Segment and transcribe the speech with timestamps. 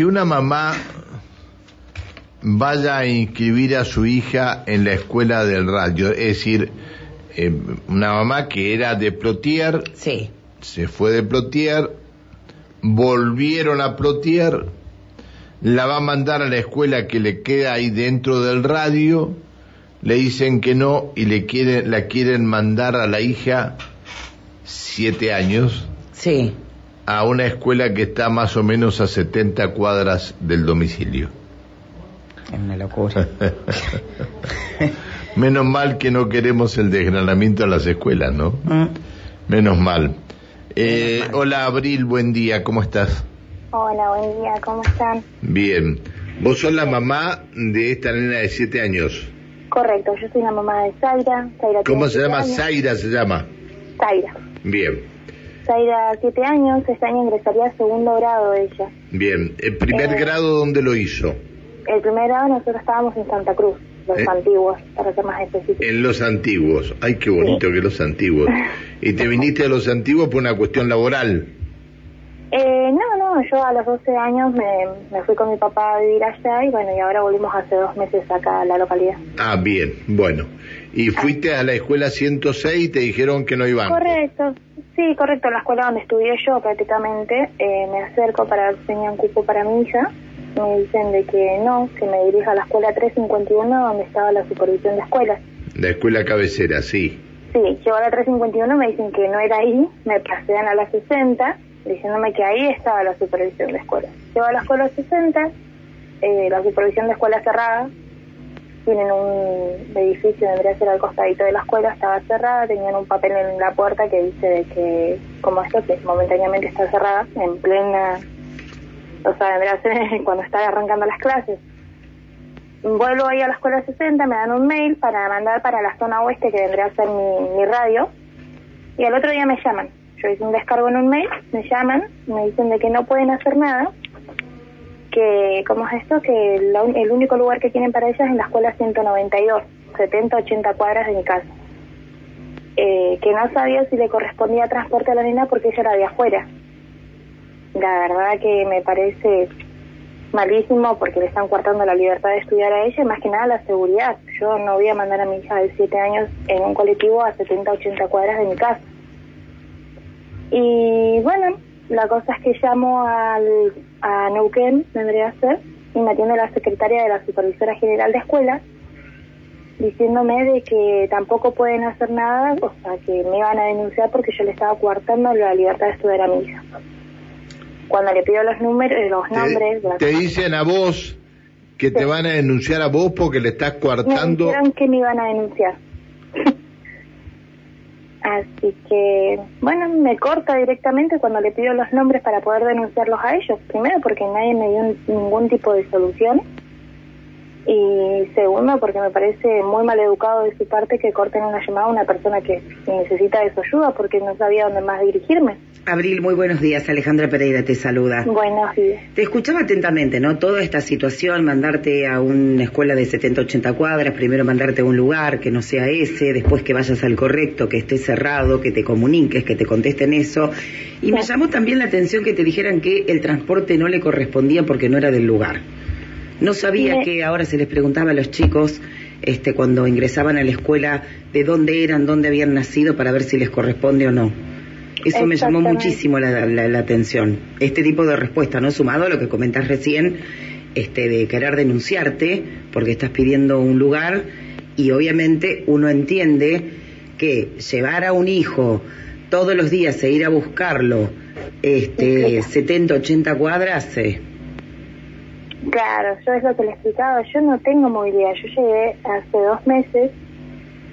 [0.00, 0.72] que una mamá
[2.40, 6.70] vaya a inscribir a su hija en la escuela del radio, es decir,
[7.36, 7.52] eh,
[7.86, 10.30] una mamá que era de Plotier, Sí.
[10.62, 11.90] se fue de Plotier,
[12.80, 14.68] volvieron a Plotier,
[15.60, 19.36] la va a mandar a la escuela que le queda ahí dentro del radio,
[20.00, 23.76] le dicen que no y le quieren, la quieren mandar a la hija
[24.64, 26.54] siete años Sí.
[27.18, 31.28] A una escuela que está más o menos a 70 cuadras del domicilio.
[32.52, 33.26] Es una locura.
[35.36, 38.50] Menos mal que no queremos el desgranamiento a las escuelas, ¿no?
[38.64, 38.86] Mm.
[39.48, 40.14] Menos mal.
[40.76, 41.40] Eh, Menos mal.
[41.40, 43.24] Hola Abril, buen día, ¿cómo estás?
[43.72, 45.22] Hola, buen día, ¿cómo están?
[45.42, 46.00] Bien.
[46.40, 49.28] Vos sos la mamá de esta nena de 7 años.
[49.68, 51.48] Correcto, yo soy la mamá de Zaira.
[51.60, 52.38] Zaira ¿Cómo se llama?
[52.38, 52.56] años.
[52.56, 53.46] Zaira se llama.
[53.98, 54.34] Zaira.
[54.64, 55.00] Bien,
[55.74, 58.88] Zaira, siete años, este año ingresaría a segundo grado ella.
[59.12, 59.54] bien.
[59.58, 60.16] ¿El primer Eh.
[60.18, 61.32] grado dónde lo hizo?
[61.86, 63.76] El primer grado nosotros estábamos en Santa Cruz,
[64.08, 64.24] los Eh.
[64.28, 65.86] antiguos, para ser más específicos.
[65.86, 66.92] En los antiguos.
[67.00, 68.48] Ay, qué bonito que los antiguos.
[69.00, 71.46] ¿Y te viniste a los antiguos por una cuestión laboral?
[72.52, 74.66] Eh, no, no, yo a los 12 años me,
[75.12, 77.96] me fui con mi papá a vivir allá y bueno, y ahora volvimos hace dos
[77.96, 79.14] meses acá a la localidad.
[79.38, 80.46] Ah, bien, bueno.
[80.92, 83.88] ¿Y fuiste a la escuela 106 y te dijeron que no iban?
[83.90, 84.52] Correcto,
[84.96, 88.86] sí, correcto, en la escuela donde estudié yo prácticamente, eh, me acerco para ver si
[88.86, 90.10] tenía un cupo para mi hija,
[90.56, 94.46] me dicen de que no, que me dirija a la escuela 351 donde estaba la
[94.46, 95.40] supervisión de escuelas.
[95.76, 97.18] La escuela cabecera, sí.
[97.52, 100.88] Sí, llego a la 351, me dicen que no era ahí, me pasean a la
[100.90, 104.10] 60, diciéndome que ahí estaba la supervisión de escuelas.
[104.34, 105.50] Llego a la escuela 60,
[106.22, 107.88] eh, la supervisión de escuela cerrada,
[108.84, 113.06] tienen un edificio, vendría a ser al costadito de la escuela, estaba cerrada, tenían un
[113.06, 118.18] papel en la puerta que dice que, como esto, que momentáneamente está cerrada, en plena,
[119.24, 121.58] o sea, vendría a ser cuando está arrancando las clases.
[122.82, 126.22] Vuelvo ahí a la escuela 60, me dan un mail para mandar para la zona
[126.22, 128.08] oeste, que vendría a ser mi, mi radio,
[128.96, 129.90] y al otro día me llaman.
[130.16, 133.30] Yo hice un descargo en un mail, me llaman, me dicen de que no pueden
[133.30, 133.90] hacer nada,
[135.10, 136.20] que, ¿cómo es esto?
[136.22, 139.62] Que la el único lugar que tienen para ellas es en la escuela 192,
[139.96, 141.46] 70, 80 cuadras de mi casa.
[142.76, 146.04] Eh, que no sabía si le correspondía transporte a la nena porque ella era de
[146.04, 146.46] afuera.
[147.74, 149.48] La verdad que me parece
[150.32, 153.46] malísimo porque le están cortando la libertad de estudiar a ella y más que nada
[153.46, 154.16] la seguridad.
[154.40, 157.32] Yo no voy a mandar a mi hija de 7 años en un colectivo a
[157.34, 158.80] 70, 80 cuadras de mi casa.
[160.52, 161.56] Y bueno,
[161.90, 165.58] la cosa es que llamo al, a Neuquén, vendría a ser,
[165.94, 168.60] y me atiende la secretaria de la supervisora general de escuela,
[169.78, 174.30] diciéndome de que tampoco pueden hacer nada, o sea, que me iban a denunciar porque
[174.38, 176.62] yo le estaba coartando la libertad de estudiar a mi hija.
[177.88, 181.18] Cuando le pido los números, los nombres, Te, dicen a vos
[181.76, 184.46] que te van a denunciar a vos porque le estás me coartando.
[184.46, 185.74] dijeron que me iban a denunciar.
[188.22, 193.34] Así que, bueno, me corta directamente cuando le pido los nombres para poder denunciarlos a
[193.34, 193.58] ellos.
[193.68, 196.42] Primero, porque nadie me dio ningún tipo de solución.
[197.66, 201.86] Y segundo, porque me parece muy mal educado de su parte que corten una llamada
[201.86, 205.56] a una persona que necesita de su ayuda porque no sabía dónde más dirigirme.
[205.86, 206.88] Abril, muy buenos días.
[206.88, 208.24] Alejandra Pereira te saluda.
[208.24, 209.02] Buenos días.
[209.14, 210.38] Te escuchaba atentamente, ¿no?
[210.38, 214.96] Toda esta situación, mandarte a una escuela de 70, 80 cuadras, primero mandarte a un
[214.96, 218.84] lugar que no sea ese, después que vayas al correcto, que esté cerrado, que te
[218.84, 220.50] comuniques, que te contesten eso.
[221.02, 224.64] Y me llamó también la atención que te dijeran que el transporte no le correspondía
[224.64, 225.60] porque no era del lugar.
[226.40, 228.80] No sabía Me- que ahora se les preguntaba a los chicos
[229.22, 231.02] este, cuando ingresaban a la escuela
[231.32, 234.32] de dónde eran, dónde habían nacido para ver si les corresponde o no.
[235.04, 237.38] Eso me llamó muchísimo la, la- la atención.
[237.60, 238.70] Este tipo de respuesta, ¿no?
[238.70, 240.16] Sumado a lo que comentás recién,
[240.74, 244.22] este, de querer denunciarte porque estás pidiendo un lugar
[244.76, 246.62] y obviamente uno entiende
[247.18, 248.82] que llevar a un hijo
[249.30, 251.10] todos los días e ir a buscarlo
[251.62, 252.48] este, Implica.
[252.48, 254.20] 70, 80 cuadras, eh,
[255.70, 259.66] Claro, yo es lo que le explicaba, yo no tengo movilidad, yo llegué hace dos
[259.66, 260.10] meses,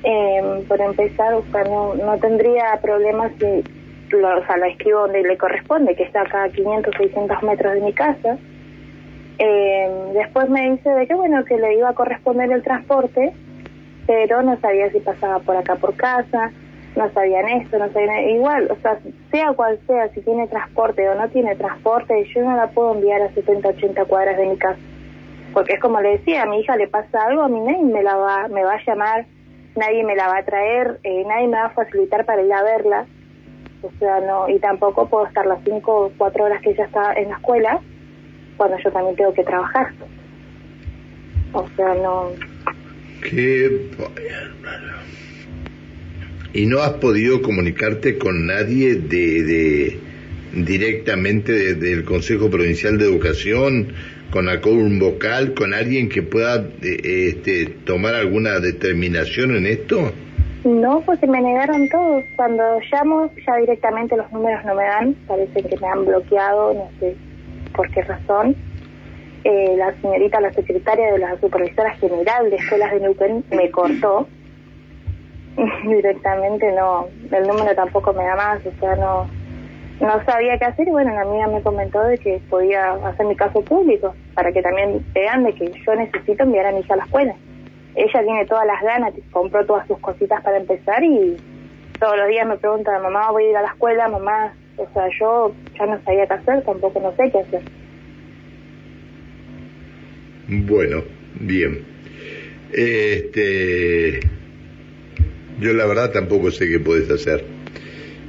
[0.03, 3.63] eh, por empezar, o sea, no, no tendría problemas si
[4.15, 7.73] lo, o sea, la escribo donde le corresponde, que está acá a 500, 600 metros
[7.73, 8.37] de mi casa.
[9.39, 13.33] Eh, después me dice de que bueno, que le iba a corresponder el transporte,
[14.05, 16.51] pero no sabía si pasaba por acá por casa,
[16.97, 18.99] no sabían esto, no sabían igual, o sea,
[19.31, 23.21] sea cual sea, si tiene transporte o no tiene transporte, yo no la puedo enviar
[23.21, 24.79] a 70, 80 cuadras de mi casa.
[25.53, 28.03] Porque es como le decía, a mi hija le pasa algo, a mí nadie me
[28.03, 29.25] la va, me va a llamar,
[29.75, 32.63] nadie me la va a traer, eh, nadie me va a facilitar para ir a
[32.63, 33.05] verla.
[33.83, 37.13] O sea, no, y tampoco puedo estar las 5 o 4 horas que ella está
[37.13, 37.79] en la escuela
[38.57, 39.93] cuando yo también tengo que trabajar.
[41.53, 42.31] O sea, no...
[43.21, 43.89] ¿Qué?
[46.53, 49.99] ¿Y no has podido comunicarte con nadie de, de
[50.53, 53.93] directamente del Consejo Provincial de Educación,
[54.31, 54.59] con la
[54.99, 60.11] vocal, con alguien que pueda eh, este, tomar alguna determinación en esto?
[60.63, 62.23] No, porque me negaron todos.
[62.35, 65.13] Cuando llamo, ya directamente los números no me dan.
[65.27, 67.15] Parece que me han bloqueado, no sé
[67.73, 68.55] por qué razón.
[69.43, 74.27] Eh, la señorita, la secretaria de la supervisora general de escuelas de Neuquén me cortó.
[75.87, 79.27] directamente no, el número tampoco me da más, o sea, no
[79.99, 83.35] no sabía qué hacer y bueno, la amiga me comentó de que podía hacer mi
[83.35, 86.97] caso público para que también vean de que yo necesito enviar a mi hija a
[86.97, 87.35] la escuela
[87.97, 91.35] ella tiene todas las ganas, compró todas sus cositas para empezar y
[91.99, 95.07] todos los días me pregunta, mamá, voy a ir a la escuela, mamá, o sea,
[95.19, 97.61] yo ya no sabía qué hacer, tampoco no sé qué hacer.
[100.47, 101.03] Bueno,
[101.39, 101.83] bien.
[102.71, 104.19] Este,
[105.59, 107.43] yo la verdad tampoco sé qué puedes hacer,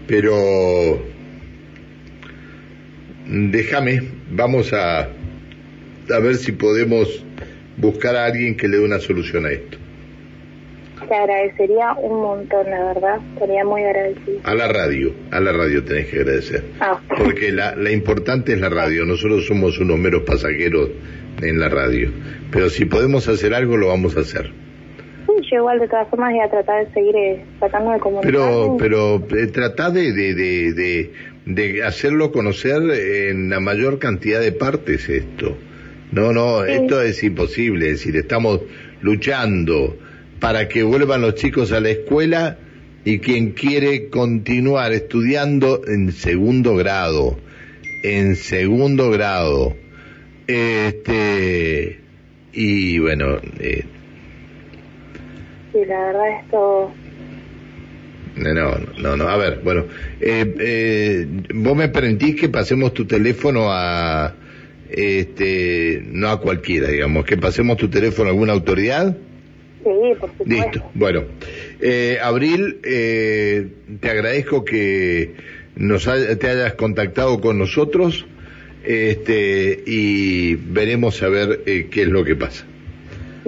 [0.07, 1.03] pero
[3.27, 7.25] déjame, vamos a, a ver si podemos
[7.77, 9.79] buscar a alguien que le dé una solución a esto.
[11.09, 13.19] Te agradecería un montón, la verdad.
[13.33, 14.41] Estaría muy agradecido.
[14.45, 16.65] A la radio, a la radio tenés que agradecer.
[16.81, 17.01] Ah.
[17.09, 19.07] Porque la, la importante es la radio.
[19.07, 20.91] Nosotros somos unos meros pasajeros
[21.41, 22.11] en la radio.
[22.51, 24.53] Pero si podemos hacer algo, lo vamos a hacer.
[25.51, 28.31] Yo igual de todas formas voy a tratar de seguir eh, tratando de comunicar.
[28.31, 31.13] Pero, pero eh, trata de, de, de,
[31.47, 32.83] de hacerlo conocer
[33.31, 35.57] en la mayor cantidad de partes esto.
[36.13, 37.87] No, no, esto es imposible.
[37.87, 38.61] Es decir, estamos
[39.03, 39.97] luchando
[40.41, 42.59] para que vuelvan los chicos a la escuela
[43.05, 47.39] y quien quiere continuar estudiando en segundo grado,
[48.03, 49.75] en segundo grado,
[50.47, 52.01] este,
[52.53, 53.85] y bueno, eh,
[55.73, 56.93] sí, la verdad esto
[58.37, 59.87] no, no, no, a ver, bueno,
[60.21, 64.33] eh, eh, vos me permitís que pasemos tu teléfono a,
[64.91, 69.17] este, no a cualquiera, digamos, que pasemos tu teléfono a alguna autoridad.
[69.83, 70.45] Sí, por supuesto.
[70.45, 71.25] Listo, bueno.
[71.81, 73.69] Eh, Abril, eh,
[74.01, 75.35] te agradezco que
[75.77, 78.27] nos te hayas contactado con nosotros
[78.85, 82.67] este, y veremos a ver eh, qué es lo que pasa.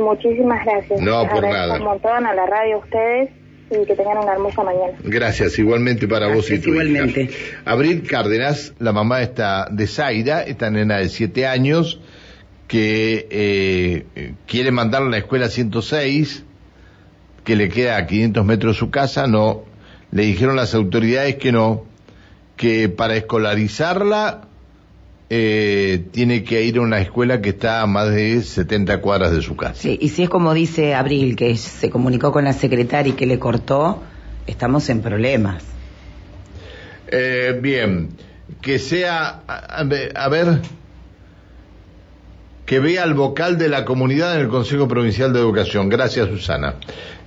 [0.01, 1.01] Muchísimas gracias.
[1.01, 1.77] No, por nada.
[1.77, 3.31] un montón a la radio ustedes
[3.71, 4.99] y que tengan una hermosa mañana.
[5.05, 7.31] Gracias, igualmente para vos y tu igualmente.
[7.65, 12.01] Abril Cárdenas, la mamá está de Zaira, esta nena de 7 años,
[12.67, 16.45] que eh, quiere mandarla a la escuela 106,
[17.45, 19.65] que le queda a 500 metros de su casa, no,
[20.11, 21.85] le dijeron las autoridades que no,
[22.57, 24.50] que para escolarizarla
[25.33, 29.41] eh, tiene que ir a una escuela que está a más de 70 cuadras de
[29.43, 29.75] su casa.
[29.77, 33.27] Sí, y si es como dice Abril, que se comunicó con la secretaria y que
[33.27, 34.03] le cortó,
[34.49, 35.63] estamos en problemas.
[37.07, 38.09] Eh, bien,
[38.61, 40.63] que sea, a, ver,
[42.67, 45.89] que vea al vocal de la comunidad en el Consejo Provincial de Educación.
[45.89, 46.75] Gracias, Susana.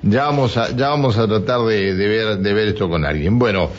[0.01, 3.39] Ya vamos a, ya vamos a tratar de, de ver, de ver esto con alguien.
[3.39, 3.69] Bueno.